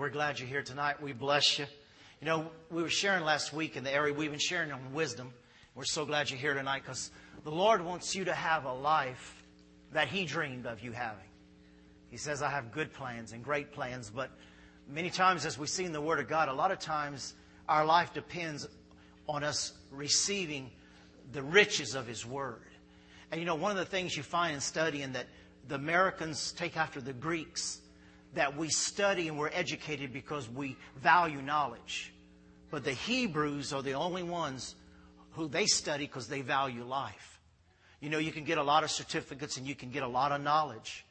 [0.00, 1.02] we're glad you're here tonight.
[1.02, 1.66] We bless you.
[2.22, 5.30] You know, we were sharing last week in the area, we've been sharing on wisdom.
[5.74, 7.10] We're so glad you're here tonight because
[7.44, 9.42] the Lord wants you to have a life
[9.92, 11.28] that He dreamed of you having.
[12.08, 14.30] He says, I have good plans and great plans, but
[14.88, 17.34] many times, as we see in the Word of God, a lot of times
[17.68, 18.66] our life depends
[19.28, 20.70] on us receiving
[21.32, 22.62] the riches of His Word.
[23.30, 25.26] And you know, one of the things you find in studying that
[25.68, 27.82] the Americans take after the Greeks,
[28.34, 32.12] that we study and we're educated because we value knowledge.
[32.70, 34.76] But the Hebrews are the only ones
[35.32, 37.40] who they study because they value life.
[38.00, 40.32] You know, you can get a lot of certificates and you can get a lot
[40.32, 41.04] of knowledge.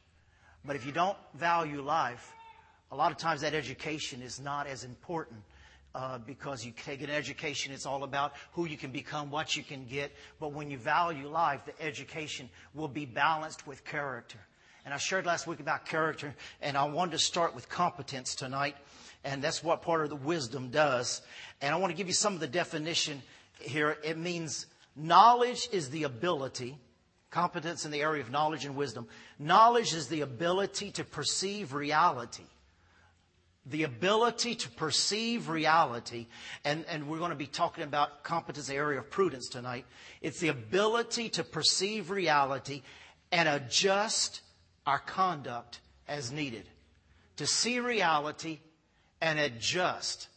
[0.65, 2.33] But if you don't value life,
[2.91, 5.41] a lot of times that education is not as important
[5.93, 9.63] uh, because you take an education, it's all about who you can become, what you
[9.63, 10.11] can get.
[10.39, 14.39] But when you value life, the education will be balanced with character.
[14.89, 18.75] And I shared last week about character, and I wanted to start with competence tonight.
[19.23, 21.21] And that's what part of the wisdom does.
[21.61, 23.21] And I want to give you some of the definition
[23.59, 23.97] here.
[24.03, 24.65] It means
[24.95, 26.75] knowledge is the ability,
[27.29, 29.05] competence in the area of knowledge and wisdom.
[29.37, 32.45] Knowledge is the ability to perceive reality
[33.65, 36.25] the ability to perceive reality,
[36.65, 39.85] and, and we're going to be talking about competence in the area of prudence tonight.
[40.21, 42.81] It's the ability to perceive reality
[43.31, 44.41] and adjust
[44.85, 46.65] our conduct as needed.
[47.37, 48.59] To see reality
[49.21, 50.27] and adjust,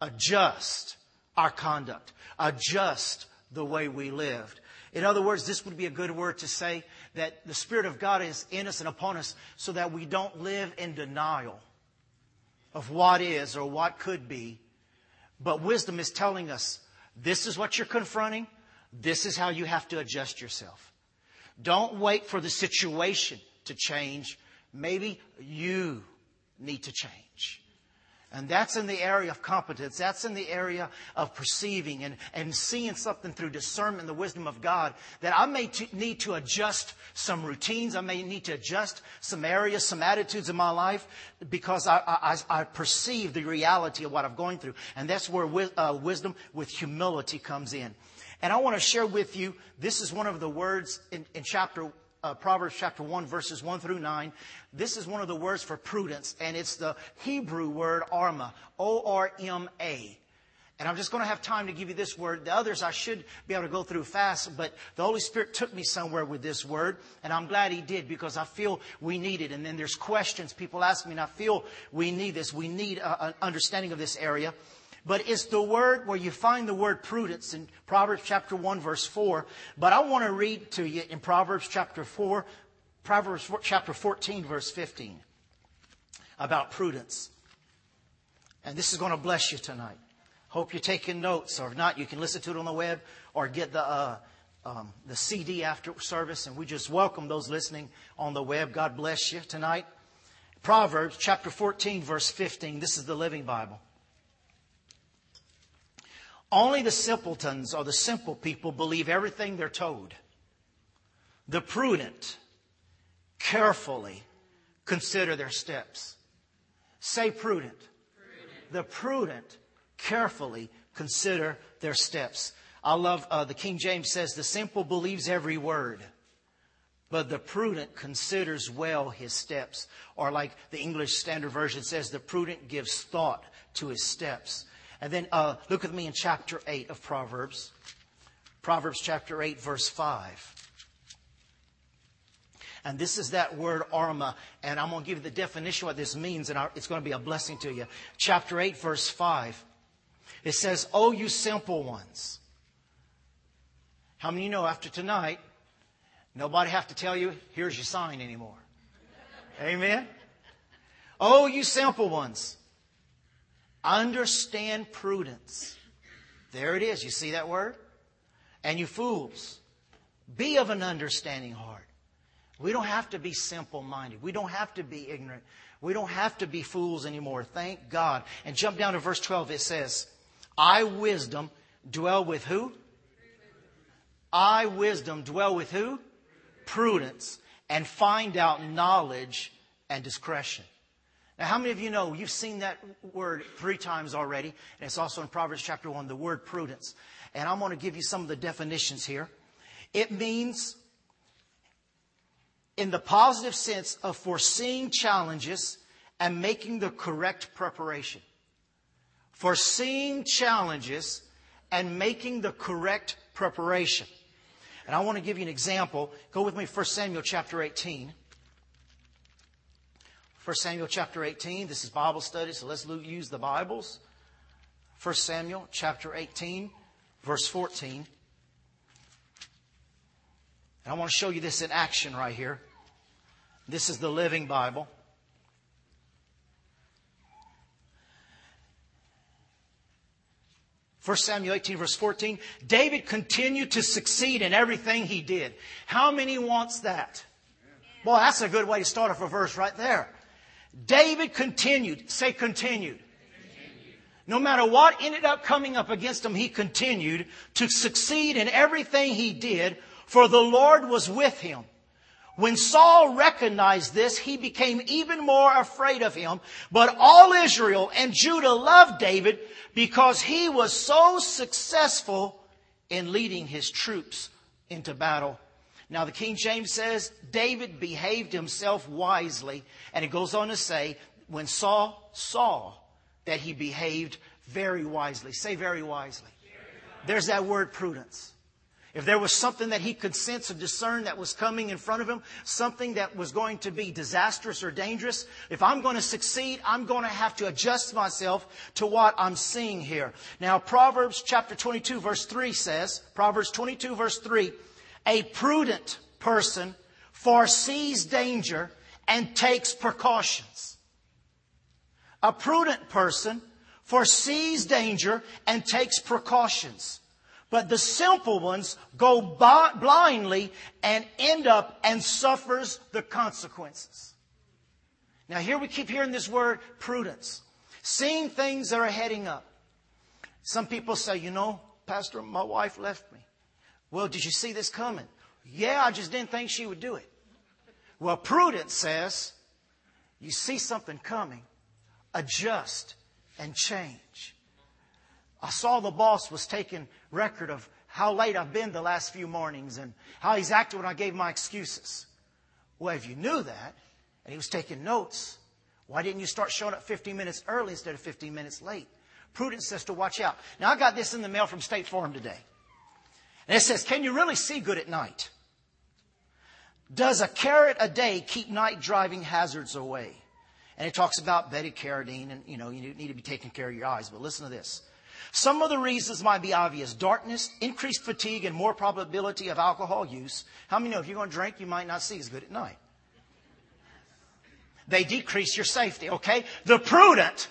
[0.00, 0.96] adjust
[1.36, 4.60] our conduct, adjust the way we lived.
[4.92, 6.84] In other words, this would be a good word to say
[7.14, 10.42] that the Spirit of God is in us and upon us so that we don't
[10.42, 11.60] live in denial
[12.74, 14.58] of what is or what could be.
[15.40, 16.80] But wisdom is telling us
[17.16, 18.46] this is what you're confronting.
[18.92, 20.89] This is how you have to adjust yourself.
[21.62, 24.38] Don't wait for the situation to change.
[24.72, 26.04] Maybe you
[26.58, 27.59] need to change.
[28.32, 29.98] And that's in the area of competence.
[29.98, 34.60] That's in the area of perceiving and, and seeing something through discernment the wisdom of
[34.60, 37.96] God that I may t- need to adjust some routines.
[37.96, 41.08] I may need to adjust some areas, some attitudes in my life
[41.48, 44.74] because I, I, I perceive the reality of what I'm going through.
[44.94, 47.92] And that's where wi- uh, wisdom with humility comes in.
[48.42, 51.42] And I want to share with you, this is one of the words in, in
[51.42, 51.90] chapter
[52.22, 54.32] uh, Proverbs chapter 1, verses 1 through 9.
[54.72, 59.02] This is one of the words for prudence, and it's the Hebrew word arma, O
[59.04, 60.16] R M A.
[60.78, 62.46] And I'm just going to have time to give you this word.
[62.46, 65.74] The others I should be able to go through fast, but the Holy Spirit took
[65.74, 69.42] me somewhere with this word, and I'm glad He did because I feel we need
[69.42, 69.52] it.
[69.52, 72.54] And then there's questions people ask me, and I feel we need this.
[72.54, 74.54] We need an understanding of this area.
[75.06, 79.06] But it's the word where you find the word prudence in Proverbs chapter 1 verse
[79.06, 79.46] 4.
[79.78, 82.44] But I want to read to you in Proverbs chapter 4,
[83.02, 85.20] Proverbs chapter 14 verse 15
[86.38, 87.30] about prudence.
[88.64, 89.96] And this is going to bless you tonight.
[90.48, 93.00] Hope you're taking notes, or if not, you can listen to it on the web
[93.34, 94.16] or get the, uh,
[94.64, 96.46] um, the CD after service.
[96.46, 97.88] And we just welcome those listening
[98.18, 98.72] on the web.
[98.72, 99.86] God bless you tonight.
[100.62, 102.80] Proverbs chapter 14, verse 15.
[102.80, 103.80] This is the Living Bible.
[106.52, 110.14] Only the simpletons or the simple people believe everything they're told.
[111.48, 112.38] The prudent
[113.38, 114.22] carefully
[114.84, 116.16] consider their steps.
[116.98, 117.78] Say prudent.
[117.78, 118.72] prudent.
[118.72, 119.58] The prudent
[119.96, 122.52] carefully consider their steps.
[122.82, 126.02] I love uh, the King James says, the simple believes every word,
[127.10, 129.86] but the prudent considers well his steps.
[130.16, 133.44] Or like the English Standard Version says, the prudent gives thought
[133.74, 134.64] to his steps.
[135.00, 137.72] And then uh, look with me in chapter 8 of Proverbs.
[138.62, 140.54] Proverbs chapter 8, verse 5.
[142.84, 144.36] And this is that word arma.
[144.62, 147.00] And I'm going to give you the definition of what this means, and it's going
[147.00, 147.86] to be a blessing to you.
[148.16, 149.64] Chapter 8, verse 5.
[150.44, 152.40] It says, Oh, you simple ones.
[154.18, 155.40] How many you know after tonight,
[156.34, 158.56] nobody have to tell you, here's your sign anymore?
[159.62, 160.06] Amen?
[161.18, 162.56] Oh, you simple ones.
[163.82, 165.76] Understand prudence.
[166.52, 167.02] There it is.
[167.04, 167.76] You see that word?
[168.62, 169.58] And you fools,
[170.36, 171.84] be of an understanding heart.
[172.58, 174.22] We don't have to be simple minded.
[174.22, 175.42] We don't have to be ignorant.
[175.80, 177.42] We don't have to be fools anymore.
[177.42, 178.24] Thank God.
[178.44, 179.50] And jump down to verse 12.
[179.52, 180.06] It says,
[180.58, 181.50] I, wisdom,
[181.90, 182.72] dwell with who?
[184.30, 185.98] I, wisdom, dwell with who?
[186.66, 187.38] Prudence.
[187.70, 189.52] And find out knowledge
[189.88, 190.66] and discretion.
[191.40, 192.76] Now, how many of you know you've seen that
[193.14, 194.48] word three times already?
[194.48, 196.94] And it's also in Proverbs chapter 1, the word prudence.
[197.34, 199.26] And I'm going to give you some of the definitions here.
[199.94, 200.76] It means,
[202.76, 205.78] in the positive sense of foreseeing challenges
[206.20, 208.20] and making the correct preparation.
[209.32, 211.22] Foreseeing challenges
[211.72, 214.06] and making the correct preparation.
[214.86, 216.12] And I want to give you an example.
[216.32, 218.12] Go with me 1 Samuel chapter 18.
[220.50, 221.68] 1 Samuel chapter 18.
[221.68, 224.00] This is Bible study, so let's use the Bibles.
[225.00, 226.70] 1 Samuel chapter 18,
[227.22, 228.04] verse 14.
[230.84, 232.60] And I want to show you this in action right here.
[233.68, 234.88] This is the Living Bible.
[240.98, 245.54] First Samuel 18 verse 14, David continued to succeed in everything he did.
[245.86, 247.24] How many wants that?
[248.04, 250.12] Boy, that's a good way to start off a verse right there.
[250.86, 252.10] David continued.
[252.10, 253.00] Say continued.
[254.26, 259.12] No matter what ended up coming up against him, he continued to succeed in everything
[259.14, 261.64] he did, for the Lord was with him.
[262.36, 266.40] When Saul recognized this, he became even more afraid of him.
[266.70, 269.40] But all Israel and Judah loved David
[269.74, 272.40] because he was so successful
[272.88, 274.30] in leading his troops
[274.70, 275.38] into battle.
[275.90, 280.96] Now, the King James says David behaved himself wisely, and it goes on to say,
[281.26, 282.74] when Saul saw
[283.24, 285.32] that he behaved very wisely.
[285.32, 286.30] Say very wisely.
[287.06, 288.32] There's that word prudence.
[288.92, 292.02] If there was something that he could sense or discern that was coming in front
[292.02, 296.02] of him, something that was going to be disastrous or dangerous, if I'm going to
[296.02, 300.12] succeed, I'm going to have to adjust myself to what I'm seeing here.
[300.40, 304.50] Now, Proverbs chapter 22 verse 3 says, Proverbs 22 verse 3,
[305.06, 306.74] a prudent person
[307.12, 308.70] foresees danger
[309.08, 310.78] and takes precautions.
[312.22, 313.42] A prudent person
[313.84, 317.00] foresees danger and takes precautions.
[317.50, 324.14] But the simple ones go blindly and end up and suffers the consequences.
[325.28, 327.42] Now here we keep hearing this word prudence.
[327.82, 329.44] Seeing things that are heading up.
[330.42, 333.18] Some people say, you know, Pastor, my wife left me.
[333.90, 335.06] Well, did you see this coming?
[335.44, 337.08] Yeah, I just didn't think she would do it.
[337.98, 339.32] Well, prudence says,
[340.20, 341.42] you see something coming,
[342.14, 342.94] adjust
[343.38, 344.34] and change.
[345.42, 349.26] I saw the boss was taking record of how late I've been the last few
[349.26, 352.06] mornings and how he's acted when I gave my excuses.
[352.78, 353.74] Well, if you knew that
[354.24, 355.38] and he was taking notes,
[355.86, 358.86] why didn't you start showing up 15 minutes early instead of 15 minutes late?
[359.34, 360.38] Prudence says to watch out.
[360.60, 362.38] Now, I got this in the mail from State Farm today.
[363.50, 365.28] And it says, Can you really see good at night?
[366.94, 370.14] Does a carrot a day keep night driving hazards away?
[370.78, 373.68] And it talks about beta carotene and, you know, you need to be taking care
[373.68, 374.08] of your eyes.
[374.08, 374.82] But listen to this.
[375.32, 376.94] Some of the reasons might be obvious.
[376.94, 380.44] Darkness, increased fatigue, and more probability of alcohol use.
[380.68, 382.52] How many know if you're going to drink, you might not see as good at
[382.52, 382.78] night?
[384.86, 386.44] They decrease your safety, okay?
[386.66, 387.48] The prudent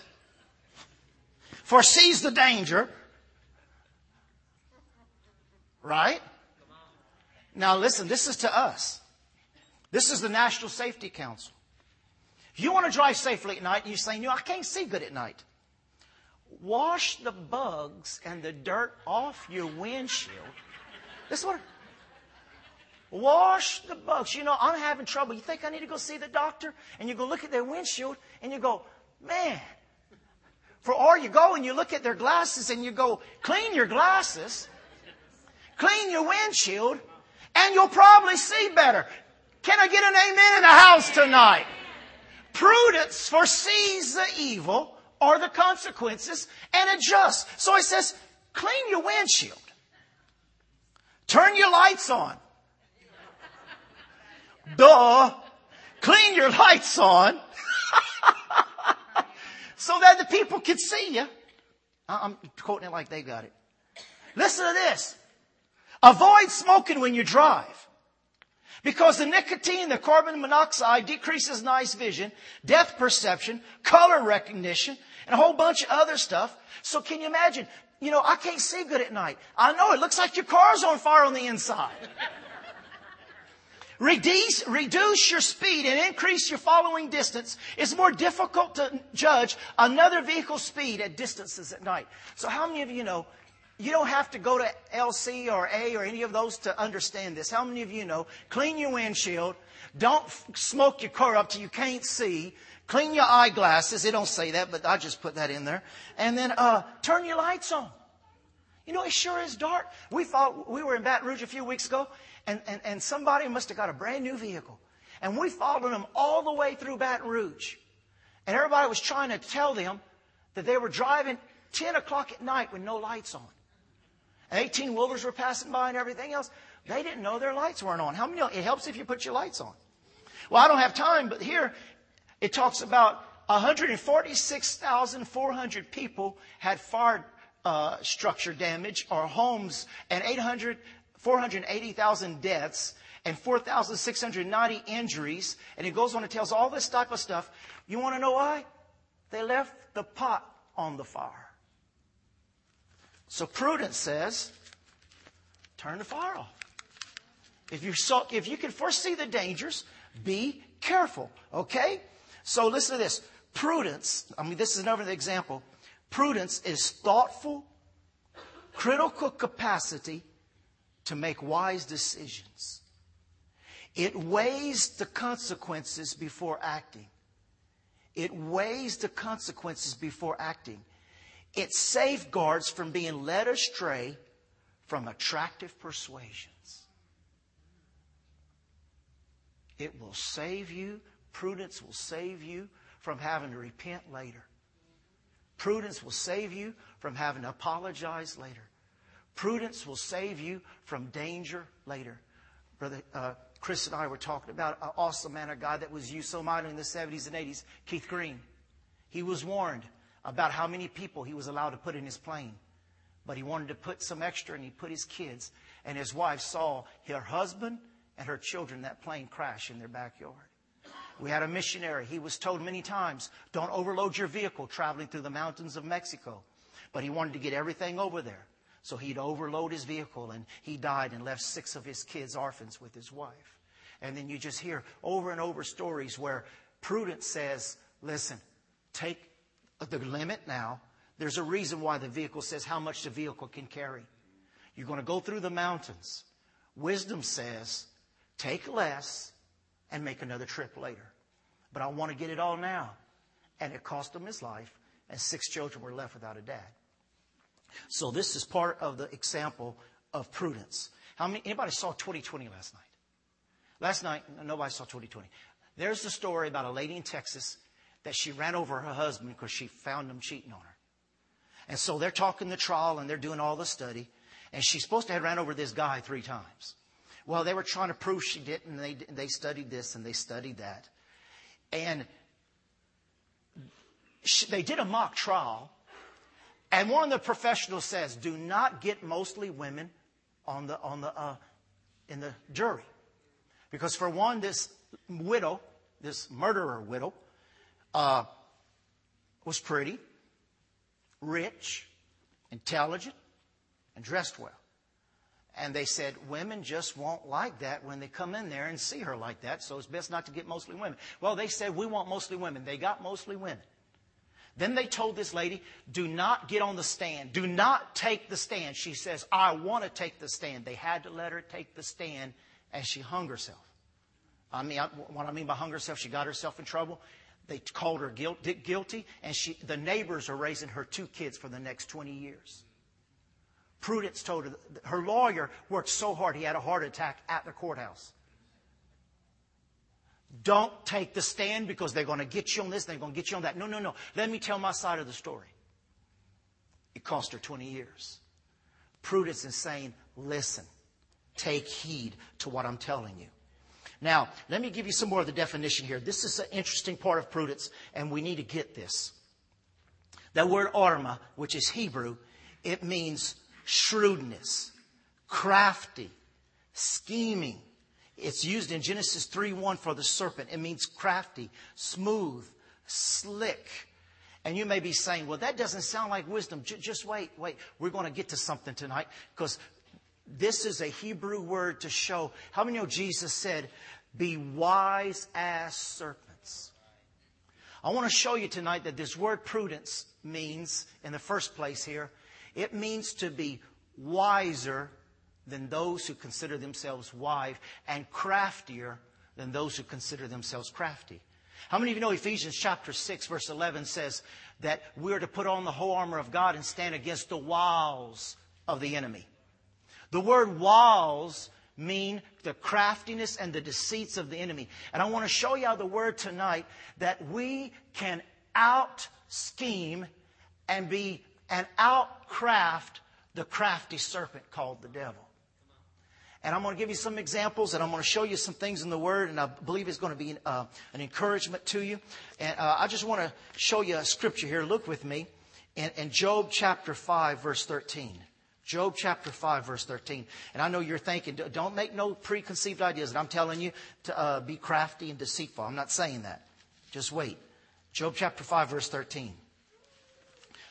[1.66, 2.90] foresees the danger.
[5.90, 6.22] Right?
[7.56, 9.02] Now listen, this is to us.
[9.92, 11.52] This is the National Safety Council.
[12.54, 14.86] If you want to drive safely at night you're saying, you know, I can't see
[14.86, 15.44] good at night
[16.62, 20.38] wash the bugs and the dirt off your windshield.
[21.30, 21.60] This is what.
[23.12, 24.36] Wash the bugs.
[24.36, 25.34] You know, I'm having trouble.
[25.34, 26.74] You think I need to go see the doctor?
[27.00, 28.84] And you go look at their windshield and you go,
[29.26, 29.60] man.
[30.82, 33.86] For or you go and you look at their glasses and you go, clean your
[33.86, 34.68] glasses,
[35.80, 37.00] clean your windshield,
[37.56, 39.08] and you'll probably see better.
[39.64, 41.66] Can I get an amen in the house tonight?
[42.54, 47.64] Prudence foresees the evil or the consequences and adjusts.
[47.64, 48.16] So he says,
[48.54, 49.60] clean your windshield.
[51.28, 52.38] Turn your lights on.
[54.76, 55.34] Duh.
[56.02, 57.40] Clean your lights on.
[59.76, 61.26] so that the people can see you.
[62.08, 63.54] Uh, I'm quoting it like they got it.
[64.36, 65.19] Listen to this.
[66.02, 67.88] Avoid smoking when you drive.
[68.84, 72.32] Because the nicotine, the carbon monoxide decreases nice vision,
[72.64, 76.56] depth perception, color recognition, and a whole bunch of other stuff.
[76.82, 77.68] So can you imagine?
[78.00, 79.38] You know, I can't see good at night.
[79.58, 81.92] I know it looks like your car's on fire on the inside.
[84.00, 87.58] Reduce, reduce your speed and increase your following distance.
[87.78, 92.08] It's more difficult to judge another vehicle's speed at distances at night.
[92.36, 93.26] So how many of you know
[93.80, 97.38] you don't have to go to LC or A or any of those to understand
[97.38, 97.50] this.
[97.50, 98.28] How many of you know?
[98.50, 99.56] Clean your windshield.
[99.98, 102.54] Don't smoke your car up till you can't see.
[102.88, 104.04] Clean your eyeglasses.
[104.04, 105.82] They don't say that, but I just put that in there.
[106.18, 107.90] And then uh, turn your lights on.
[108.86, 109.86] You know, it sure is dark.
[110.12, 112.08] We thought we were in Baton Rouge a few weeks ago,
[112.48, 114.78] and, and, and somebody must have got a brand new vehicle.
[115.22, 117.76] And we followed them all the way through Baton Rouge.
[118.46, 120.02] And everybody was trying to tell them
[120.56, 121.38] that they were driving
[121.72, 123.46] 10 o'clock at night with no lights on.
[124.52, 126.50] 18 wheelers were passing by and everything else.
[126.88, 128.16] They didn't know their lights weren't on.
[128.16, 128.42] How many?
[128.42, 129.74] It helps if you put your lights on.
[130.50, 131.74] Well, I don't have time, but here
[132.42, 137.26] it talks about 146,400 people had fire
[137.66, 140.78] uh, structure damage or homes and 800,
[141.18, 142.94] 480,000 deaths
[143.26, 145.58] and 4,690 injuries.
[145.78, 147.52] And it goes on and tells all this type of stuff.
[147.88, 148.66] You want to know why?
[149.30, 151.50] They left the pot on the fire.
[153.30, 154.52] So prudence says,
[155.78, 156.54] turn the fire off.
[157.72, 159.86] If you saw, if you can foresee the dangers,
[160.24, 161.30] be careful.
[161.54, 162.02] Okay?
[162.44, 163.22] So listen to this.
[163.54, 165.62] Prudence, I mean, this is another example.
[166.10, 167.64] Prudence is thoughtful,
[168.74, 170.24] critical capacity
[171.06, 172.82] to make wise decisions.
[173.96, 177.06] It weighs the consequences before acting.
[178.16, 180.82] It weighs the consequences before acting.
[181.56, 184.18] It safeguards from being led astray
[184.88, 186.88] from attractive persuasions.
[189.78, 191.00] It will save you.
[191.32, 192.68] Prudence will save you
[193.00, 194.44] from having to repent later.
[195.58, 198.70] Prudence will save you from having to apologize later.
[199.36, 202.20] Prudence will save you from danger later.
[202.78, 206.12] Brother uh, Chris and I were talking about an awesome man, a guy that was
[206.12, 208.40] used so mightily in the 70s and 80s, Keith Green.
[209.10, 209.84] He was warned
[210.26, 212.54] about how many people he was allowed to put in his plane.
[213.26, 215.52] But he wanted to put some extra and he put his kids.
[215.86, 217.80] And his wife saw her husband
[218.18, 220.36] and her children that plane crash in their backyard.
[221.20, 222.06] We had a missionary.
[222.06, 226.42] He was told many times, don't overload your vehicle traveling through the mountains of Mexico.
[226.92, 228.48] But he wanted to get everything over there.
[228.82, 232.80] So he'd overload his vehicle and he died and left six of his kids orphans
[232.80, 233.58] with his wife.
[234.02, 236.46] And then you just hear over and over stories where
[236.82, 238.40] prudence says, listen,
[238.94, 239.20] take
[239.80, 240.82] the limit now.
[241.18, 244.04] There's a reason why the vehicle says how much the vehicle can carry.
[244.76, 246.24] You're going to go through the mountains.
[246.76, 247.88] Wisdom says,
[248.38, 249.34] take less
[249.92, 251.12] and make another trip later.
[251.74, 252.92] But I want to get it all now.
[253.60, 254.74] And it cost him his life,
[255.10, 256.64] and six children were left without a dad.
[257.90, 259.78] So this is part of the example
[260.14, 260.90] of prudence.
[261.18, 262.84] How many, anybody saw 2020 last night?
[263.82, 265.28] Last night, nobody saw 2020.
[265.76, 267.58] There's the story about a lady in Texas
[268.04, 270.76] that she ran over her husband because she found him cheating on her.
[271.68, 274.10] And so they're talking the trial and they're doing all the study.
[274.52, 276.76] And she's supposed to have ran over this guy three times.
[277.28, 278.72] Well, they were trying to prove she didn't.
[278.72, 280.90] And they, they studied this and they studied that.
[281.72, 282.06] And
[284.24, 285.70] she, they did a mock trial.
[286.72, 289.92] And one of the professionals says, do not get mostly women
[290.48, 291.36] on the, on the, uh,
[292.08, 292.84] in the jury.
[293.70, 294.70] Because for one, this
[295.08, 295.60] widow,
[296.02, 297.14] this murderer widow,
[297.94, 298.24] uh,
[299.46, 299.98] was pretty,
[301.22, 301.88] rich,
[302.52, 303.16] intelligent,
[303.96, 304.52] and dressed well.
[305.56, 309.00] And they said women just won't like that when they come in there and see
[309.00, 310.98] her like that, so it's best not to get mostly women.
[311.20, 312.64] Well, they said we want mostly women.
[312.64, 313.60] They got mostly women.
[314.56, 317.32] Then they told this lady, do not get on the stand.
[317.32, 318.76] Do not take the stand.
[318.76, 320.66] She says, I want to take the stand.
[320.66, 322.34] They had to let her take the stand
[322.74, 323.60] as she hung herself.
[324.52, 327.00] I mean, what I mean by hung herself, she got herself in trouble.
[327.50, 331.60] They called her guilty, and she, the neighbors are raising her two kids for the
[331.60, 332.64] next 20 years.
[333.82, 337.52] Prudence told her, her lawyer worked so hard he had a heart attack at the
[337.52, 338.14] courthouse.
[340.44, 343.16] Don't take the stand because they're going to get you on this, they're going to
[343.16, 343.58] get you on that.
[343.58, 343.96] No, no, no.
[344.16, 345.48] Let me tell my side of the story.
[346.94, 348.20] It cost her 20 years.
[349.02, 350.66] Prudence is saying, listen,
[351.36, 353.28] take heed to what I'm telling you.
[354.02, 356.00] Now, let me give you some more of the definition here.
[356.00, 359.12] This is an interesting part of prudence, and we need to get this.
[360.34, 362.18] That word orma, which is Hebrew,
[362.64, 364.72] it means shrewdness,
[365.28, 366.12] crafty,
[366.74, 367.60] scheming.
[368.18, 370.50] It's used in Genesis 3:1 for the serpent.
[370.52, 372.48] It means crafty, smooth,
[372.86, 373.68] slick.
[374.46, 376.64] And you may be saying, well, that doesn't sound like wisdom.
[376.64, 377.58] J- just wait, wait.
[377.78, 379.60] We're going to get to something tonight because
[380.38, 382.32] this is a Hebrew word to show.
[382.52, 383.70] How many know Jesus said,
[384.16, 386.72] be wise as serpents?
[387.84, 391.84] I want to show you tonight that this word prudence means, in the first place
[391.84, 392.12] here,
[392.56, 393.62] it means to be
[393.98, 394.92] wiser
[395.48, 397.56] than those who consider themselves wise
[397.88, 399.00] and craftier
[399.36, 401.22] than those who consider themselves crafty.
[401.70, 404.22] How many of you know Ephesians chapter 6 verse 11 says
[404.62, 408.38] that we're to put on the whole armor of God and stand against the wiles
[408.68, 409.26] of the enemy?
[410.12, 414.70] The word walls mean the craftiness and the deceits of the enemy.
[414.94, 416.66] And I want to show you how the word tonight
[416.98, 418.22] that we can
[418.56, 420.06] out scheme
[420.68, 423.00] and be and outcraft
[423.34, 425.26] the crafty serpent called the devil.
[426.44, 428.54] And I'm going to give you some examples and I'm going to show you some
[428.54, 431.82] things in the Word, and I believe it's going to be uh, an encouragement to
[431.82, 432.00] you.
[432.40, 434.64] And uh, I just want to show you a scripture here.
[434.64, 435.28] Look with me
[435.76, 438.20] in, in Job chapter 5, verse 13.
[438.70, 440.28] Job chapter 5, verse 13.
[440.54, 443.10] And I know you're thinking, don't make no preconceived ideas.
[443.10, 443.72] And I'm telling you
[444.04, 445.64] to uh, be crafty and deceitful.
[445.64, 446.46] I'm not saying that.
[446.92, 447.40] Just wait.
[447.94, 449.34] Job chapter 5, verse 13.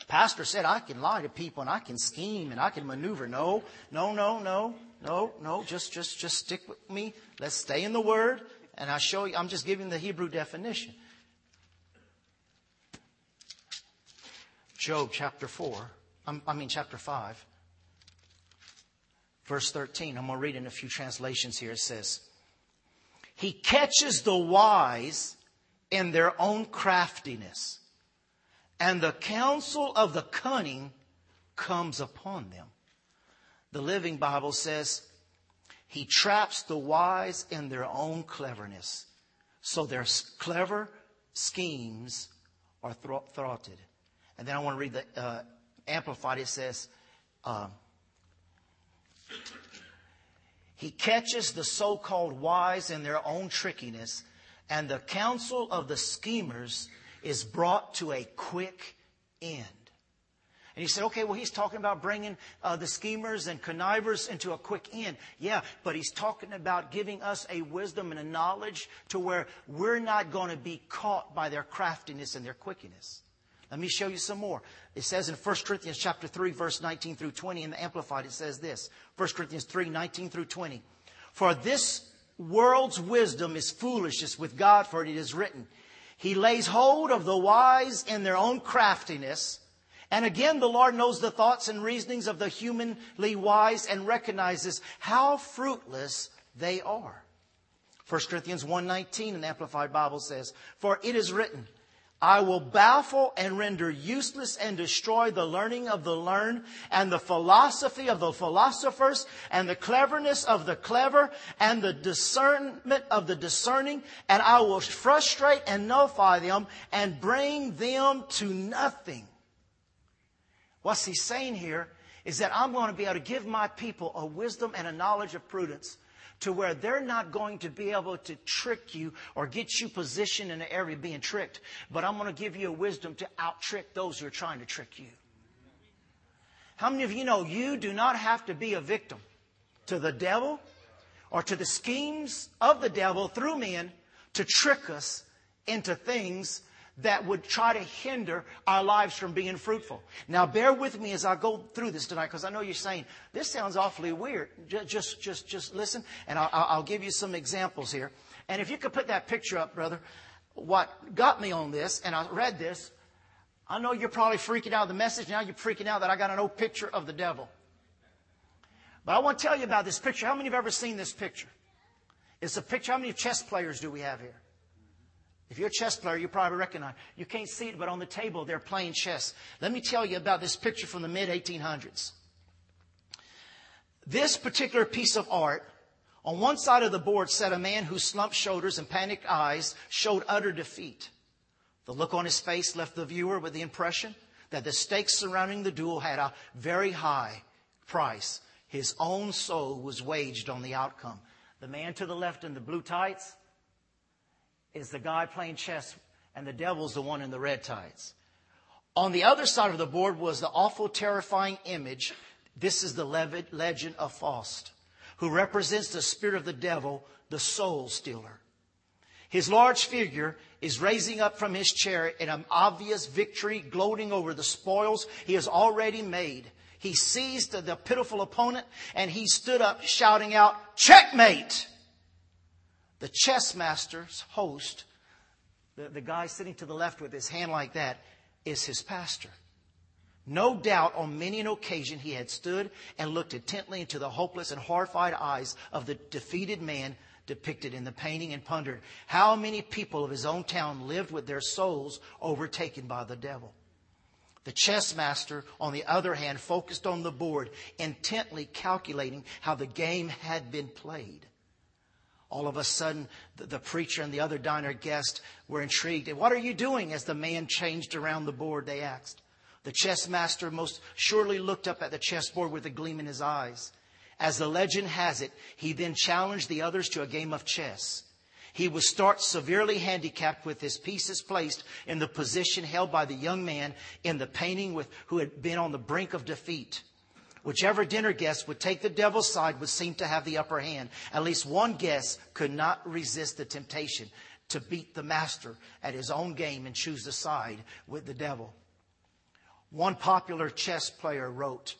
[0.07, 3.27] Pastor said I can lie to people and I can scheme and I can maneuver.
[3.27, 4.75] No, no, no, no.
[5.05, 7.13] No, no, just, just, just stick with me.
[7.39, 8.41] Let's stay in the Word,
[8.77, 9.35] and I'll show you.
[9.37, 10.93] I'm just giving the Hebrew definition.
[14.77, 15.89] Job chapter 4,
[16.45, 17.45] I mean chapter 5,
[19.49, 20.17] verse 13.
[20.17, 21.71] I'm going to read in a few translations here.
[21.71, 22.21] It says,
[23.35, 25.35] He catches the wise
[25.91, 27.79] in their own craftiness,
[28.79, 30.91] and the counsel of the cunning
[31.55, 32.67] comes upon them.
[33.71, 35.01] The Living Bible says,
[35.87, 39.07] He traps the wise in their own cleverness,
[39.61, 40.05] so their
[40.37, 40.89] clever
[41.33, 42.29] schemes
[42.83, 43.79] are thwarted.
[44.37, 45.41] And then I want to read the uh,
[45.87, 46.37] Amplified.
[46.37, 46.87] It says,
[47.43, 47.67] uh,
[50.75, 54.23] He catches the so called wise in their own trickiness,
[54.69, 56.87] and the counsel of the schemers
[57.21, 58.95] is brought to a quick
[59.41, 59.65] end.
[60.79, 64.53] And you said, okay, well, he's talking about bringing uh, the schemers and connivers into
[64.53, 65.17] a quick end.
[65.37, 69.99] Yeah, but he's talking about giving us a wisdom and a knowledge to where we're
[69.99, 73.23] not going to be caught by their craftiness and their quickiness.
[73.71, 74.61] Let me show you some more.
[74.95, 78.31] It says in 1 Corinthians chapter 3, verse 19 through 20, in the Amplified, it
[78.31, 78.89] says this.
[79.17, 80.81] 1 Corinthians 3, 19 through 20.
[81.33, 82.09] For this
[82.39, 85.67] world's wisdom is foolishness with God, for it is written,
[86.17, 89.59] He lays hold of the wise in their own craftiness.
[90.09, 94.81] And again, the Lord knows the thoughts and reasonings of the humanly wise and recognizes
[94.97, 97.23] how fruitless they are.
[98.07, 101.67] 1 Corinthians 1.19 in the Amplified Bible says, For it is written,
[102.21, 107.19] I will baffle and render useless and destroy the learning of the learned and the
[107.19, 113.37] philosophy of the philosophers and the cleverness of the clever and the discernment of the
[113.37, 119.25] discerning and I will frustrate and nullify them and bring them to nothing.
[120.81, 121.87] What's he saying here
[122.25, 124.91] is that I'm going to be able to give my people a wisdom and a
[124.91, 125.97] knowledge of prudence
[126.41, 130.51] to where they're not going to be able to trick you or get you positioned
[130.51, 133.61] in an area being tricked, but I'm going to give you a wisdom to out
[133.61, 135.07] trick those who are trying to trick you.
[136.77, 139.19] How many of you know you do not have to be a victim
[139.87, 140.59] to the devil
[141.29, 143.91] or to the schemes of the devil through men
[144.33, 145.23] to trick us
[145.67, 146.61] into things
[147.01, 150.01] that would try to hinder our lives from being fruitful.
[150.27, 153.05] Now, bear with me as I go through this tonight, because I know you're saying
[153.33, 154.49] this sounds awfully weird.
[154.67, 158.11] Just, just, just listen, and I'll, I'll give you some examples here.
[158.47, 159.99] And if you could put that picture up, brother,
[160.55, 162.91] what got me on this, and I read this.
[163.67, 165.29] I know you're probably freaking out the message.
[165.29, 167.47] Now you're freaking out that I got an old picture of the devil.
[169.05, 170.25] But I want to tell you about this picture.
[170.25, 171.47] How many have ever seen this picture?
[172.41, 172.91] It's a picture.
[172.91, 174.35] How many chess players do we have here?
[175.49, 176.93] If you're a chess player, you probably recognize.
[177.15, 179.33] You can't see it, but on the table they're playing chess.
[179.61, 182.11] Let me tell you about this picture from the mid 1800s.
[184.05, 185.63] This particular piece of art,
[186.23, 189.75] on one side of the board sat a man whose slumped shoulders and panicked eyes
[189.89, 191.09] showed utter defeat.
[191.85, 194.13] The look on his face left the viewer with the impression
[194.51, 197.41] that the stakes surrounding the duel had a very high
[197.87, 198.41] price.
[198.67, 201.19] His own soul was waged on the outcome.
[201.59, 203.33] The man to the left in the blue tights,
[204.79, 205.95] is the guy playing chess,
[206.35, 208.13] and the devil's the one in the red tights.
[208.95, 212.13] On the other side of the board was the awful, terrifying image.
[212.57, 214.71] This is the legend of Faust,
[215.17, 218.39] who represents the spirit of the devil, the soul stealer.
[219.29, 224.33] His large figure is raising up from his chair in an obvious victory, gloating over
[224.33, 226.51] the spoils he has already made.
[226.79, 228.65] He seized the pitiful opponent
[228.95, 231.67] and he stood up shouting out, checkmate!
[232.99, 234.83] The chess master's host,
[235.75, 237.97] the, the guy sitting to the left with his hand like that,
[238.45, 239.29] is his pastor.
[240.25, 244.51] No doubt on many an occasion he had stood and looked intently into the hopeless
[244.51, 249.61] and horrified eyes of the defeated man depicted in the painting and pondered how many
[249.61, 253.53] people of his own town lived with their souls overtaken by the devil.
[254.43, 259.67] The chess master, on the other hand, focused on the board, intently calculating how the
[259.67, 261.25] game had been played.
[262.29, 266.11] All of a sudden, the, preacher and the other diner guest were intrigued.
[266.13, 266.93] What are you doing?
[266.93, 269.21] As the man changed around the board, they asked.
[269.63, 273.21] The chess master most surely looked up at the chessboard with a gleam in his
[273.21, 273.71] eyes.
[274.19, 278.03] As the legend has it, he then challenged the others to a game of chess.
[278.53, 283.13] He would start severely handicapped with his pieces placed in the position held by the
[283.13, 286.83] young man in the painting with, who had been on the brink of defeat.
[287.43, 290.89] Whichever dinner guest would take the devil's side would seem to have the upper hand.
[291.13, 294.09] At least one guest could not resist the temptation
[294.49, 298.53] to beat the master at his own game and choose the side with the devil.
[299.71, 301.75] One popular chess player wrote,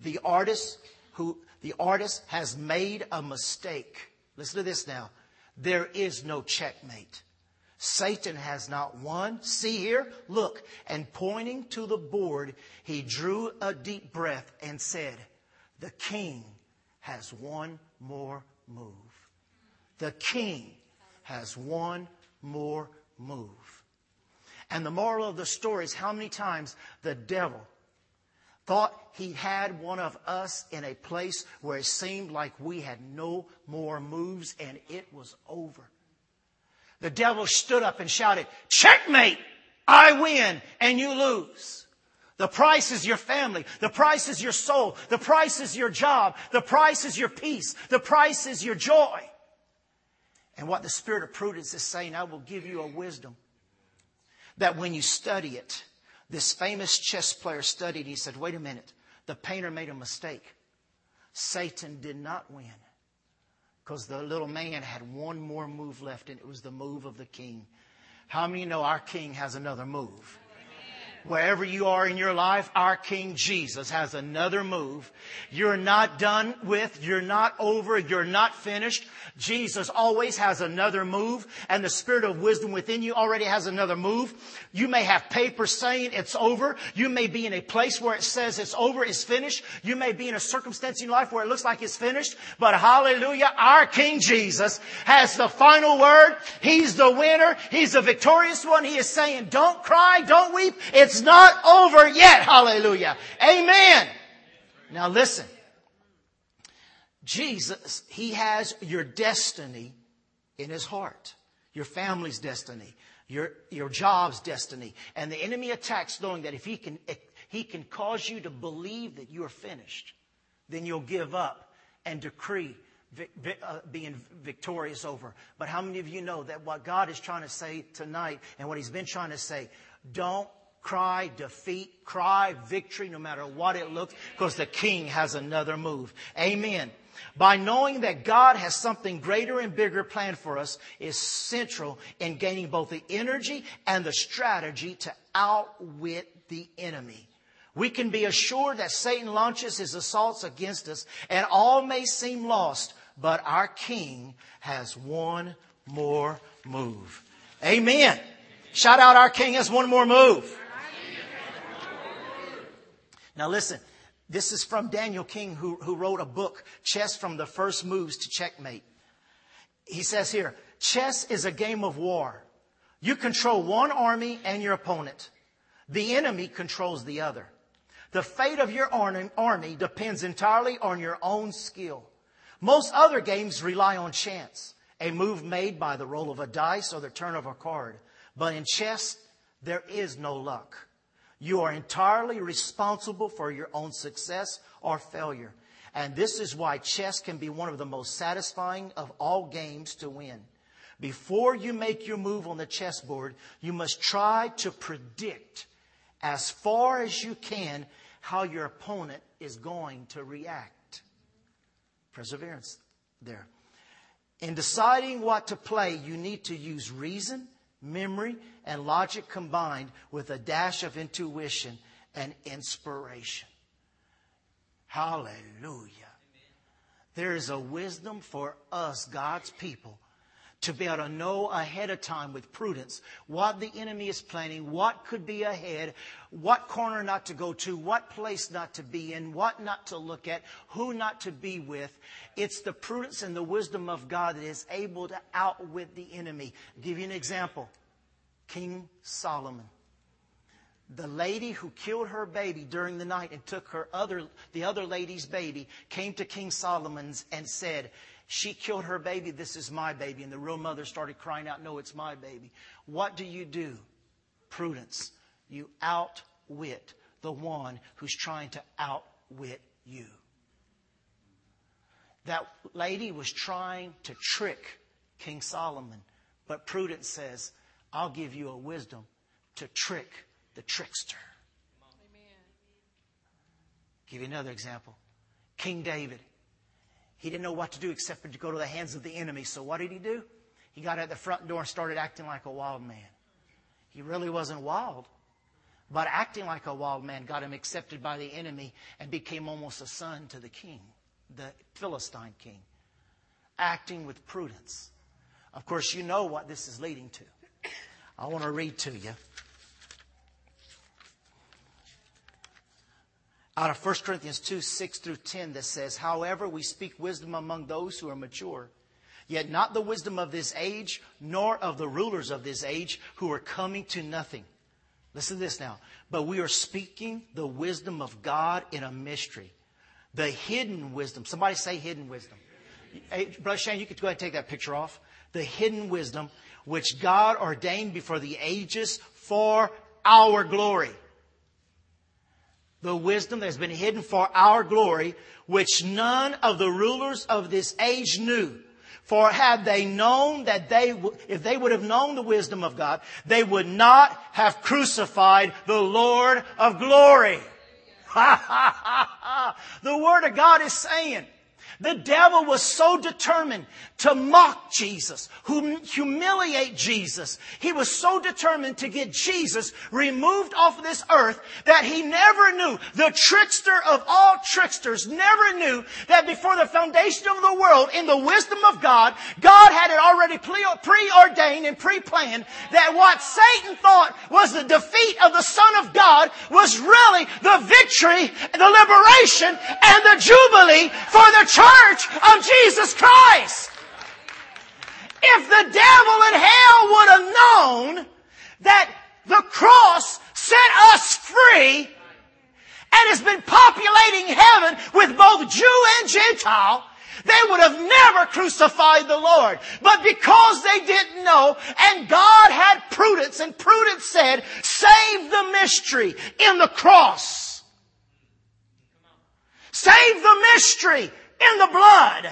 [0.00, 0.78] the artist
[1.12, 4.12] who, the artist has made a mistake.
[4.36, 5.10] Listen to this now.
[5.56, 7.22] There is no checkmate.
[7.78, 9.40] Satan has not won.
[9.42, 10.62] See here, look.
[10.88, 15.16] And pointing to the board, he drew a deep breath and said,
[15.78, 16.44] The king
[17.00, 18.92] has one more move.
[19.98, 20.72] The king
[21.22, 22.08] has one
[22.42, 23.84] more move.
[24.70, 27.60] And the moral of the story is how many times the devil
[28.66, 33.00] thought he had one of us in a place where it seemed like we had
[33.00, 35.88] no more moves and it was over.
[37.00, 39.38] The devil stood up and shouted, checkmate!
[39.86, 41.86] I win and you lose.
[42.36, 43.64] The price is your family.
[43.80, 44.96] The price is your soul.
[45.08, 46.36] The price is your job.
[46.52, 47.74] The price is your peace.
[47.88, 49.28] The price is your joy.
[50.56, 53.36] And what the Spirit of prudence is saying, I will give you a wisdom
[54.58, 55.84] that when you study it,
[56.30, 58.92] this famous chess player studied, he said, wait a minute,
[59.26, 60.54] the painter made a mistake.
[61.32, 62.66] Satan did not win
[63.88, 67.16] because the little man had one more move left and it was the move of
[67.16, 67.64] the king.
[68.26, 70.38] How many know our king has another move?
[71.24, 75.10] Wherever you are in your life, our King Jesus has another move.
[75.50, 79.06] You're not done with, you're not over, you're not finished.
[79.36, 83.94] Jesus always has another move, and the Spirit of wisdom within you already has another
[83.94, 84.34] move.
[84.72, 86.76] You may have paper saying it's over.
[86.94, 89.64] You may be in a place where it says it's over, it's finished.
[89.82, 92.74] You may be in a circumstance in life where it looks like it's finished, but
[92.74, 96.36] hallelujah, our King Jesus has the final word.
[96.60, 97.56] He's the winner.
[97.70, 98.84] He's the victorious one.
[98.84, 100.74] He is saying, don't cry, don't weep.
[100.92, 102.42] It's it's not over yet.
[102.42, 103.16] Hallelujah.
[103.42, 104.08] Amen.
[104.92, 105.46] Now listen.
[107.24, 109.94] Jesus, He has your destiny
[110.58, 111.34] in His heart.
[111.72, 112.94] Your family's destiny.
[113.28, 114.94] Your, your job's destiny.
[115.14, 117.18] And the enemy attacks knowing that if he can, if
[117.48, 120.14] he can cause you to believe that you are finished,
[120.70, 121.72] then you'll give up
[122.06, 122.74] and decree
[123.62, 125.34] uh, being victorious over.
[125.58, 128.68] But how many of you know that what God is trying to say tonight and
[128.68, 129.68] what He's been trying to say,
[130.12, 130.48] don't
[130.88, 136.14] cry defeat, cry victory, no matter what it looks, because the king has another move.
[136.38, 136.90] Amen.
[137.36, 142.38] By knowing that God has something greater and bigger planned for us is central in
[142.38, 147.28] gaining both the energy and the strategy to outwit the enemy.
[147.74, 152.46] We can be assured that Satan launches his assaults against us and all may seem
[152.46, 157.22] lost, but our King has one more move.
[157.62, 158.18] Amen.
[158.72, 160.57] Shout out our King has one more move.
[163.38, 163.78] Now listen,
[164.28, 168.16] this is from Daniel King who, who wrote a book, Chess from the First Moves
[168.16, 168.82] to Checkmate.
[169.84, 172.42] He says here, chess is a game of war.
[173.00, 175.30] You control one army and your opponent.
[175.88, 177.46] The enemy controls the other.
[178.10, 182.02] The fate of your army depends entirely on your own skill.
[182.60, 186.92] Most other games rely on chance, a move made by the roll of a dice
[186.92, 188.00] or the turn of a card.
[188.36, 189.16] But in chess,
[189.62, 190.87] there is no luck.
[191.38, 195.54] You are entirely responsible for your own success or failure.
[195.94, 199.94] And this is why chess can be one of the most satisfying of all games
[199.96, 200.40] to win.
[201.00, 205.66] Before you make your move on the chessboard, you must try to predict
[206.22, 207.86] as far as you can
[208.20, 211.02] how your opponent is going to react.
[212.12, 212.78] Perseverance
[213.22, 213.46] there.
[214.40, 217.46] In deciding what to play, you need to use reason
[217.80, 218.36] memory,
[218.68, 221.78] and logic combined with a dash of intuition
[222.14, 223.48] and inspiration.
[224.86, 225.90] Hallelujah.
[227.14, 229.98] There is a wisdom for us, God's people,
[230.60, 234.70] to be able to know ahead of time with prudence what the enemy is planning,
[234.70, 235.94] what could be ahead,
[236.30, 239.96] what corner not to go to, what place not to be in, what not to
[239.96, 241.98] look at, who not to be with.
[242.36, 246.52] It's the prudence and the wisdom of God that is able to outwit the enemy.
[246.76, 247.70] I'll give you an example.
[248.48, 249.68] King Solomon.
[250.94, 254.84] The lady who killed her baby during the night and took her other, the other
[254.84, 257.90] lady's baby came to King Solomon's and said,
[258.26, 259.30] She killed her baby.
[259.30, 260.22] This is my baby.
[260.22, 262.50] And the real mother started crying out, No, it's my baby.
[262.86, 263.76] What do you do?
[264.48, 265.12] Prudence.
[265.50, 270.06] You outwit the one who's trying to outwit you.
[272.24, 274.80] That lady was trying to trick
[275.18, 276.02] King Solomon,
[276.46, 277.52] but prudence says,
[277.92, 279.06] I'll give you a wisdom
[279.56, 280.10] to trick
[280.54, 281.16] the trickster.
[284.06, 284.96] Give you another example.
[285.56, 286.20] King David.
[287.18, 289.44] He didn't know what to do except to go to the hands of the enemy.
[289.44, 290.22] So what did he do?
[290.72, 293.08] He got at the front door and started acting like a wild man.
[293.90, 295.06] He really wasn't wild.
[295.90, 299.80] But acting like a wild man got him accepted by the enemy and became almost
[299.80, 300.80] a son to the king,
[301.34, 302.60] the Philistine king.
[303.58, 304.90] Acting with prudence.
[305.54, 307.24] Of course, you know what this is leading to.
[308.18, 309.14] I want to read to you.
[313.56, 317.66] Out of 1 Corinthians 2 6 through 10, that says, However, we speak wisdom among
[317.66, 318.70] those who are mature,
[319.28, 323.30] yet not the wisdom of this age, nor of the rulers of this age who
[323.32, 324.44] are coming to nothing.
[325.14, 325.78] Listen to this now.
[326.10, 329.52] But we are speaking the wisdom of God in a mystery.
[330.14, 331.24] The hidden wisdom.
[331.24, 332.38] Somebody say hidden wisdom.
[333.10, 335.00] Hey, Brother Shane, you could go ahead and take that picture off.
[335.32, 336.30] The hidden wisdom
[336.64, 339.70] which God ordained before the ages for
[340.04, 340.90] our glory.
[342.82, 345.14] The wisdom that has been hidden for our glory,
[345.46, 348.58] which none of the rulers of this age knew.
[349.02, 350.90] For had they known that they,
[351.28, 355.80] if they would have known the wisdom of God, they would not have crucified the
[355.80, 357.38] Lord of glory.
[358.14, 361.26] the Word of God is saying,
[361.80, 363.64] the devil was so determined
[363.98, 367.38] to mock Jesus, humiliate Jesus.
[367.60, 372.52] He was so determined to get Jesus removed off of this earth that he never
[372.52, 377.90] knew, the trickster of all tricksters never knew that before the foundation of the world,
[377.94, 383.76] in the wisdom of God, God had it already preordained and pre-planned that what Satan
[383.76, 389.54] thought was the defeat of the Son of God was really the victory, the liberation,
[389.54, 393.70] and the jubilee for the church church of Jesus Christ.
[395.22, 398.06] If the devil in hell would have known
[398.60, 398.90] that
[399.26, 400.58] the cross set
[400.92, 401.88] us free
[402.90, 406.84] and has been populating heaven with both Jew and Gentile,
[407.24, 409.58] they would have never crucified the Lord.
[409.82, 416.14] But because they didn't know, and God had prudence, and prudence said, save the mystery
[416.38, 417.62] in the cross.
[419.72, 422.28] Save the mystery in the blood.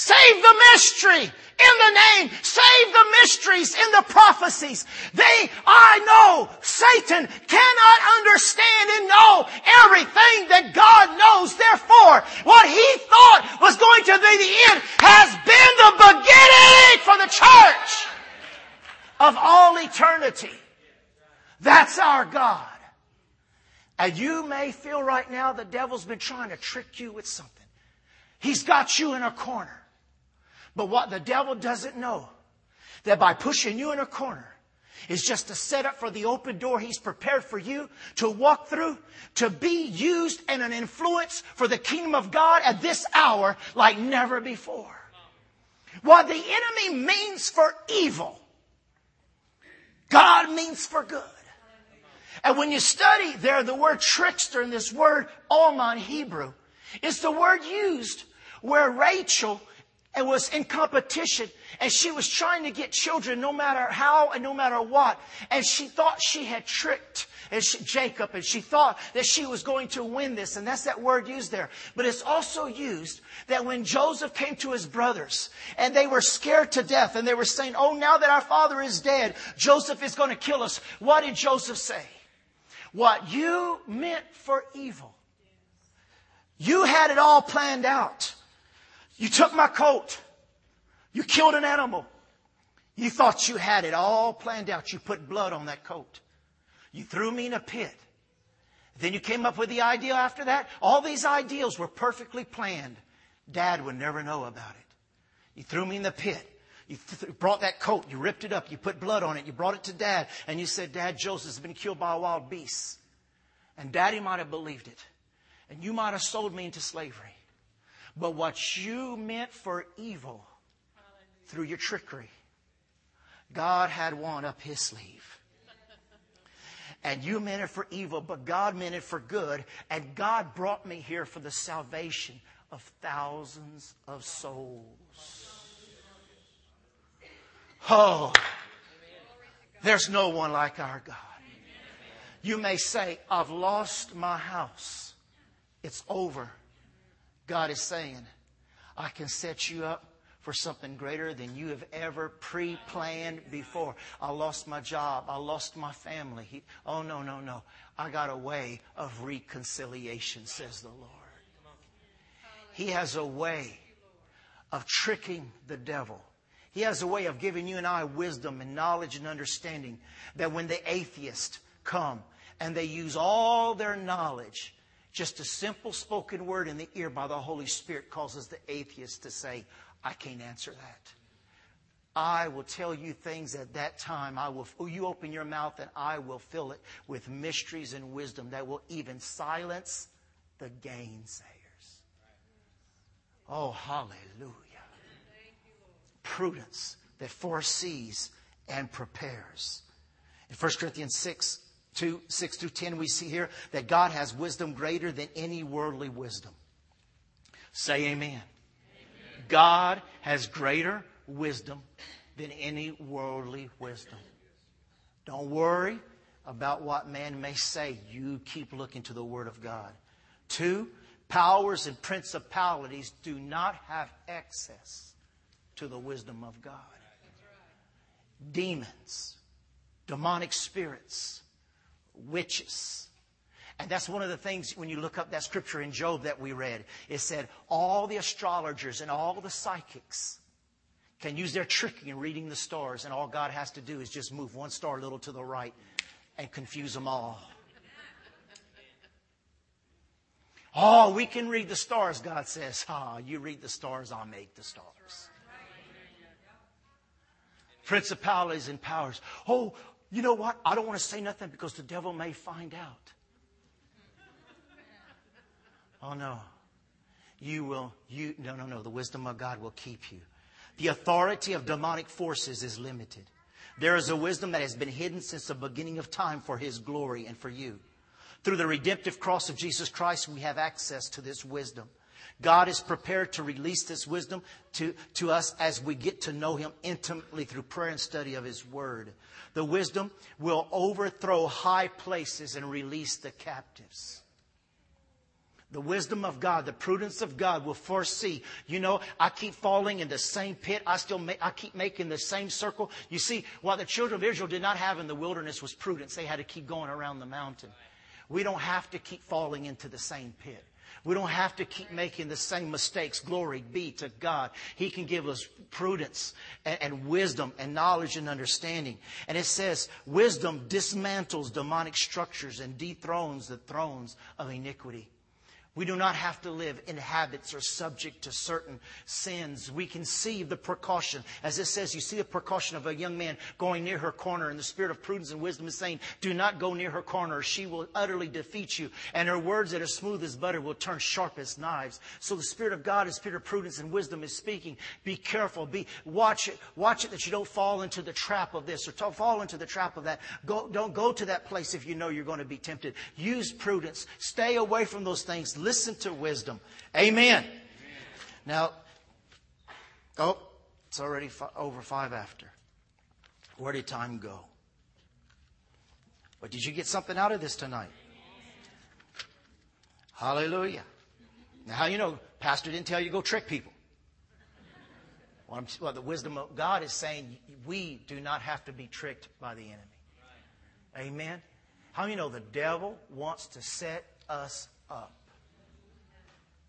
[0.00, 2.30] Save the mystery in the name.
[2.42, 4.86] Save the mysteries in the prophecies.
[5.12, 9.44] They, I know Satan cannot understand and know
[9.84, 11.52] everything that God knows.
[11.52, 17.16] Therefore, what he thought was going to be the end has been the beginning for
[17.20, 18.08] the church
[19.20, 20.56] of all eternity.
[21.60, 22.69] That's our God.
[24.00, 27.66] And you may feel right now the devil's been trying to trick you with something.
[28.38, 29.78] He's got you in a corner.
[30.74, 32.26] But what the devil doesn't know,
[33.04, 34.56] that by pushing you in a corner,
[35.10, 38.96] is just a setup for the open door he's prepared for you to walk through,
[39.34, 43.98] to be used and an influence for the kingdom of God at this hour like
[43.98, 44.96] never before.
[46.00, 48.40] What the enemy means for evil,
[50.08, 51.22] God means for good.
[52.44, 56.52] And when you study there, the word trickster in this word, Alman Hebrew,
[57.02, 58.24] is the word used
[58.62, 59.60] where Rachel
[60.16, 61.48] was in competition
[61.80, 65.20] and she was trying to get children no matter how and no matter what.
[65.50, 67.28] And she thought she had tricked
[67.84, 70.56] Jacob and she thought that she was going to win this.
[70.56, 71.70] And that's that word used there.
[71.94, 76.72] But it's also used that when Joseph came to his brothers and they were scared
[76.72, 80.14] to death and they were saying, Oh, now that our father is dead, Joseph is
[80.14, 80.80] going to kill us.
[80.98, 82.02] What did Joseph say?
[82.92, 85.14] What you meant for evil.
[86.58, 88.34] You had it all planned out.
[89.16, 90.18] You took my coat.
[91.12, 92.06] You killed an animal.
[92.96, 94.92] You thought you had it all planned out.
[94.92, 96.20] You put blood on that coat.
[96.92, 97.94] You threw me in a pit.
[98.98, 100.68] Then you came up with the idea after that.
[100.82, 102.96] All these ideals were perfectly planned.
[103.50, 104.94] Dad would never know about it.
[105.54, 106.46] You threw me in the pit.
[106.90, 109.52] You th- brought that coat, you ripped it up, you put blood on it, you
[109.52, 112.98] brought it to dad, and you said, Dad, Joseph's been killed by a wild beast.
[113.78, 114.98] And daddy might have believed it.
[115.70, 117.36] And you might have sold me into slavery.
[118.16, 120.44] But what you meant for evil
[121.46, 122.28] through your trickery,
[123.52, 125.38] God had one up his sleeve.
[127.04, 129.64] And you meant it for evil, but God meant it for good.
[129.90, 132.40] And God brought me here for the salvation
[132.72, 135.49] of thousands of souls.
[137.88, 138.32] Oh,
[139.82, 141.16] there's no one like our God.
[142.42, 145.14] You may say, I've lost my house.
[145.82, 146.50] It's over.
[147.46, 148.18] God is saying,
[148.96, 150.04] I can set you up
[150.40, 153.94] for something greater than you have ever pre planned before.
[154.20, 155.24] I lost my job.
[155.28, 156.44] I lost my family.
[156.44, 157.62] He, oh, no, no, no.
[157.98, 161.10] I got a way of reconciliation, says the Lord.
[162.72, 163.78] He has a way
[164.72, 166.22] of tricking the devil.
[166.72, 169.98] He has a way of giving you and I wisdom and knowledge and understanding
[170.36, 172.22] that when the atheists come
[172.60, 174.74] and they use all their knowledge,
[175.12, 179.24] just a simple spoken word in the ear by the Holy Spirit causes the atheist
[179.24, 179.64] to say,
[180.04, 181.12] I can't answer that.
[182.14, 184.38] I will tell you things at that time.
[184.38, 188.50] I will, you open your mouth and I will fill it with mysteries and wisdom
[188.50, 190.08] that will even silence
[190.58, 191.42] the gainsayers.
[193.48, 194.69] Oh, hallelujah.
[196.22, 198.30] Prudence that foresees
[198.68, 199.82] and prepares.
[200.48, 201.60] In 1 Corinthians 6,
[201.94, 206.08] 2, 6 through 10, we see here that God has wisdom greater than any worldly
[206.08, 206.52] wisdom.
[207.72, 208.42] Say amen.
[209.48, 211.82] God has greater wisdom
[212.36, 214.18] than any worldly wisdom.
[215.24, 215.98] Don't worry
[216.46, 217.98] about what man may say.
[218.10, 219.92] You keep looking to the Word of God.
[220.48, 220.88] Two,
[221.28, 225.09] powers and principalities do not have access
[225.80, 226.74] to the wisdom of God.
[228.52, 229.38] Demons,
[230.06, 231.40] demonic spirits,
[232.28, 233.08] witches,
[233.78, 236.38] and that's one of the things when you look up that scripture in Job that
[236.38, 236.84] we read.
[237.08, 240.38] It said all the astrologers and all the psychics
[241.18, 244.10] can use their tricking and reading the stars, and all God has to do is
[244.10, 245.72] just move one star a little to the right
[246.36, 247.40] and confuse them all.
[250.76, 252.84] Oh, we can read the stars, God says.
[252.86, 255.30] Ah, you read the stars, I'll make the stars.
[257.90, 259.20] Principalities and powers.
[259.48, 259.72] Oh,
[260.12, 260.56] you know what?
[260.64, 263.12] I don't want to say nothing because the devil may find out.
[266.00, 266.38] Oh, no.
[267.40, 268.80] You will, you, no, no, no.
[268.80, 270.20] The wisdom of God will keep you.
[270.76, 273.24] The authority of demonic forces is limited.
[273.80, 276.78] There is a wisdom that has been hidden since the beginning of time for His
[276.78, 277.80] glory and for you.
[278.44, 281.88] Through the redemptive cross of Jesus Christ, we have access to this wisdom.
[282.42, 284.42] God is prepared to release this wisdom
[284.74, 288.44] to, to us as we get to know Him intimately through prayer and study of
[288.44, 289.12] His Word.
[289.54, 294.22] The wisdom will overthrow high places and release the captives.
[295.72, 298.42] The wisdom of God, the prudence of God will foresee.
[298.66, 300.82] You know, I keep falling in the same pit.
[300.84, 302.90] I still make, I keep making the same circle.
[303.08, 306.16] You see, what the children of Israel did not have in the wilderness was prudence.
[306.16, 307.70] They had to keep going around the mountain.
[308.28, 310.64] We don't have to keep falling into the same pit.
[311.04, 313.20] We don't have to keep making the same mistakes.
[313.20, 314.50] Glory be to God.
[314.76, 316.34] He can give us prudence
[316.64, 318.98] and, and, wisdom and knowledge and understanding.
[319.26, 325.08] And it says, wisdom dismantles demonic structures and dethrones the thrones of iniquity.
[325.80, 329.72] We do not have to live in habits or subject to certain sins.
[329.72, 331.24] We can see the precaution.
[331.42, 334.50] As it says, you see the precaution of a young man going near her corner,
[334.50, 337.38] and the spirit of prudence and wisdom is saying, Do not go near her corner,
[337.38, 338.90] or she will utterly defeat you.
[339.14, 342.00] And her words that are smooth as butter will turn sharp as knives.
[342.18, 344.76] So the Spirit of God, the Spirit of prudence and wisdom, is speaking.
[345.02, 345.64] Be careful.
[345.64, 346.58] Be watch it.
[346.76, 349.64] Watch it that you don't fall into the trap of this or fall into the
[349.64, 350.20] trap of that.
[350.44, 352.92] Go, don't go to that place if you know you're going to be tempted.
[353.16, 354.06] Use prudence.
[354.18, 356.58] Stay away from those things Listen to wisdom.
[356.96, 357.44] Amen.
[357.44, 357.50] Amen.
[358.44, 358.72] Now,
[360.18, 360.36] oh,
[360.88, 362.46] it's already over five after.
[363.56, 364.40] Where did time go?
[366.40, 367.90] But did you get something out of this tonight?
[370.12, 370.82] Hallelujah.
[371.68, 373.72] Now, how you know Pastor didn't tell you to go trick people?
[375.46, 379.28] Well, well, the wisdom of God is saying we do not have to be tricked
[379.38, 379.78] by the enemy.
[380.98, 381.40] Amen.
[381.92, 385.12] How you know the devil wants to set us up?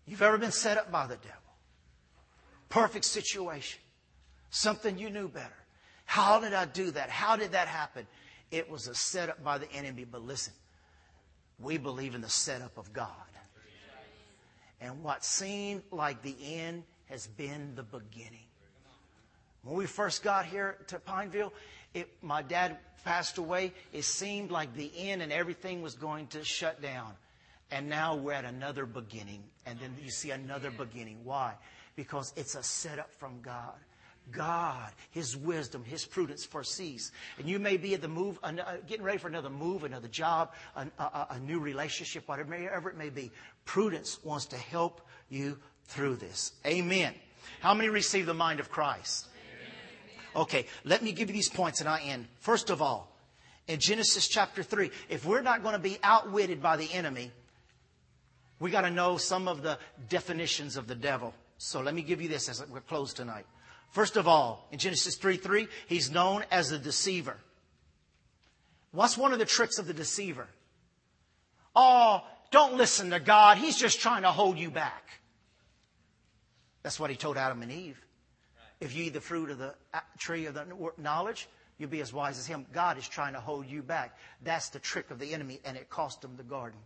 [0.06, 1.38] You've ever been set up by the devil.
[2.68, 3.80] Perfect situation.
[4.50, 5.48] Something you knew better.
[6.04, 7.08] How did I do that?
[7.10, 8.06] How did that happen?
[8.50, 10.04] It was a setup by the enemy.
[10.04, 10.52] But listen,
[11.58, 13.08] we believe in the setup of God.
[14.80, 18.46] And what seemed like the end has been the beginning.
[19.62, 21.52] When we first got here to Pineville,
[21.94, 23.72] it, my dad passed away.
[23.92, 27.12] It seemed like the end and everything was going to shut down.
[27.72, 29.42] And now we're at another beginning.
[29.64, 31.20] And then you see another beginning.
[31.24, 31.54] Why?
[31.96, 33.74] Because it's a setup from God.
[34.30, 37.10] God, His wisdom, His prudence foresees.
[37.38, 38.52] And you may be at the move, uh,
[38.86, 43.08] getting ready for another move, another job, a, a, a new relationship, whatever it may
[43.08, 43.32] be.
[43.64, 45.00] Prudence wants to help
[45.30, 46.52] you through this.
[46.66, 47.14] Amen.
[47.60, 49.26] How many receive the mind of Christ?
[50.36, 52.26] Okay, let me give you these points and I end.
[52.38, 53.08] First of all,
[53.66, 57.32] in Genesis chapter 3, if we're not going to be outwitted by the enemy,
[58.62, 59.76] we got to know some of the
[60.08, 61.34] definitions of the devil.
[61.58, 63.44] So let me give you this as we're closed tonight.
[63.90, 67.36] First of all, in Genesis 3 3, he's known as the deceiver.
[68.92, 70.46] What's one of the tricks of the deceiver?
[71.74, 73.58] Oh, don't listen to God.
[73.58, 75.08] He's just trying to hold you back.
[76.84, 78.00] That's what he told Adam and Eve.
[78.80, 80.66] If you eat the fruit of the uh, tree of the
[80.98, 81.48] knowledge,
[81.78, 82.66] you'll be as wise as him.
[82.72, 84.16] God is trying to hold you back.
[84.40, 86.78] That's the trick of the enemy, and it cost him the garden.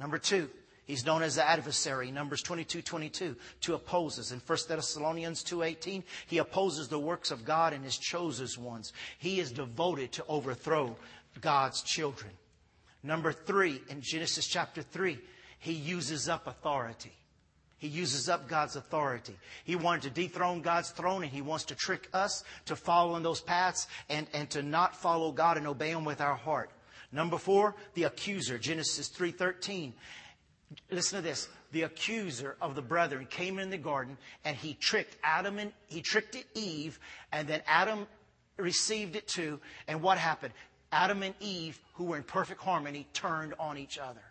[0.00, 0.48] Number two,
[0.86, 2.10] he's known as the adversary.
[2.10, 4.32] Numbers 22, 22, to opposes.
[4.32, 8.94] In 1 Thessalonians 2.18, he opposes the works of God and his chosen ones.
[9.18, 10.96] He is devoted to overthrow
[11.40, 12.32] God's children.
[13.02, 15.18] Number three, in Genesis chapter 3,
[15.58, 17.12] he uses up authority.
[17.76, 19.36] He uses up God's authority.
[19.64, 23.22] He wanted to dethrone God's throne and he wants to trick us to follow in
[23.22, 26.70] those paths and, and to not follow God and obey him with our heart.
[27.12, 29.92] Number four, the accuser, Genesis 3.13.
[30.90, 31.48] Listen to this.
[31.72, 36.00] The accuser of the brethren came in the garden and he tricked Adam and he
[36.00, 36.98] tricked Eve
[37.32, 38.06] and then Adam
[38.56, 39.60] received it too.
[39.88, 40.52] And what happened?
[40.92, 44.22] Adam and Eve, who were in perfect harmony, turned on each other.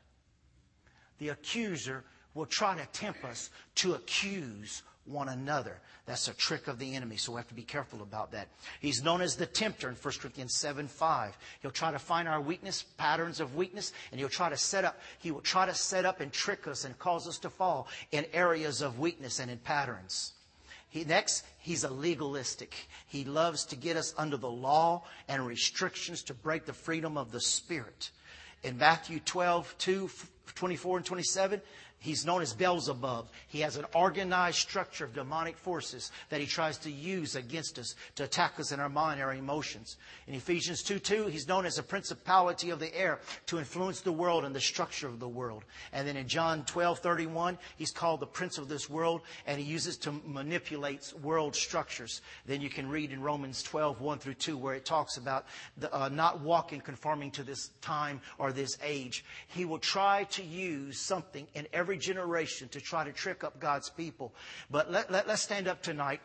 [1.19, 2.03] The accuser
[2.33, 5.79] will try to tempt us to accuse one another.
[6.05, 8.47] That's a trick of the enemy, so we have to be careful about that.
[8.79, 11.37] He's known as the tempter in 1 Corinthians 7 5.
[11.61, 14.99] He'll try to find our weakness, patterns of weakness, and he'll try to set up,
[15.19, 18.25] he will try to set up and trick us and cause us to fall in
[18.33, 20.33] areas of weakness and in patterns.
[20.89, 22.73] He, next, he's a legalistic.
[23.07, 27.31] He loves to get us under the law and restrictions to break the freedom of
[27.31, 28.09] the Spirit.
[28.63, 30.09] In Matthew 12, 2,
[30.55, 31.61] 24 and 27,
[32.01, 33.27] He's known as Beelzebub.
[33.47, 37.95] He has an organized structure of demonic forces that he tries to use against us
[38.15, 39.97] to attack us in our mind, our emotions.
[40.25, 44.13] In Ephesians 2 2, he's known as a principality of the air to influence the
[44.13, 45.65] world and the structure of the world.
[45.91, 49.65] And then in John 12 31, he's called the prince of this world and he
[49.65, 52.21] uses to manipulate world structures.
[52.45, 55.47] Then you can read in Romans 12 1 through 2 where it talks about
[55.77, 59.25] the, uh, not walking conforming to this time or this age.
[59.47, 63.59] He will try to use something in every every generation to try to trick up
[63.59, 64.31] God's people.
[64.69, 66.21] But let, let, let's stand up tonight.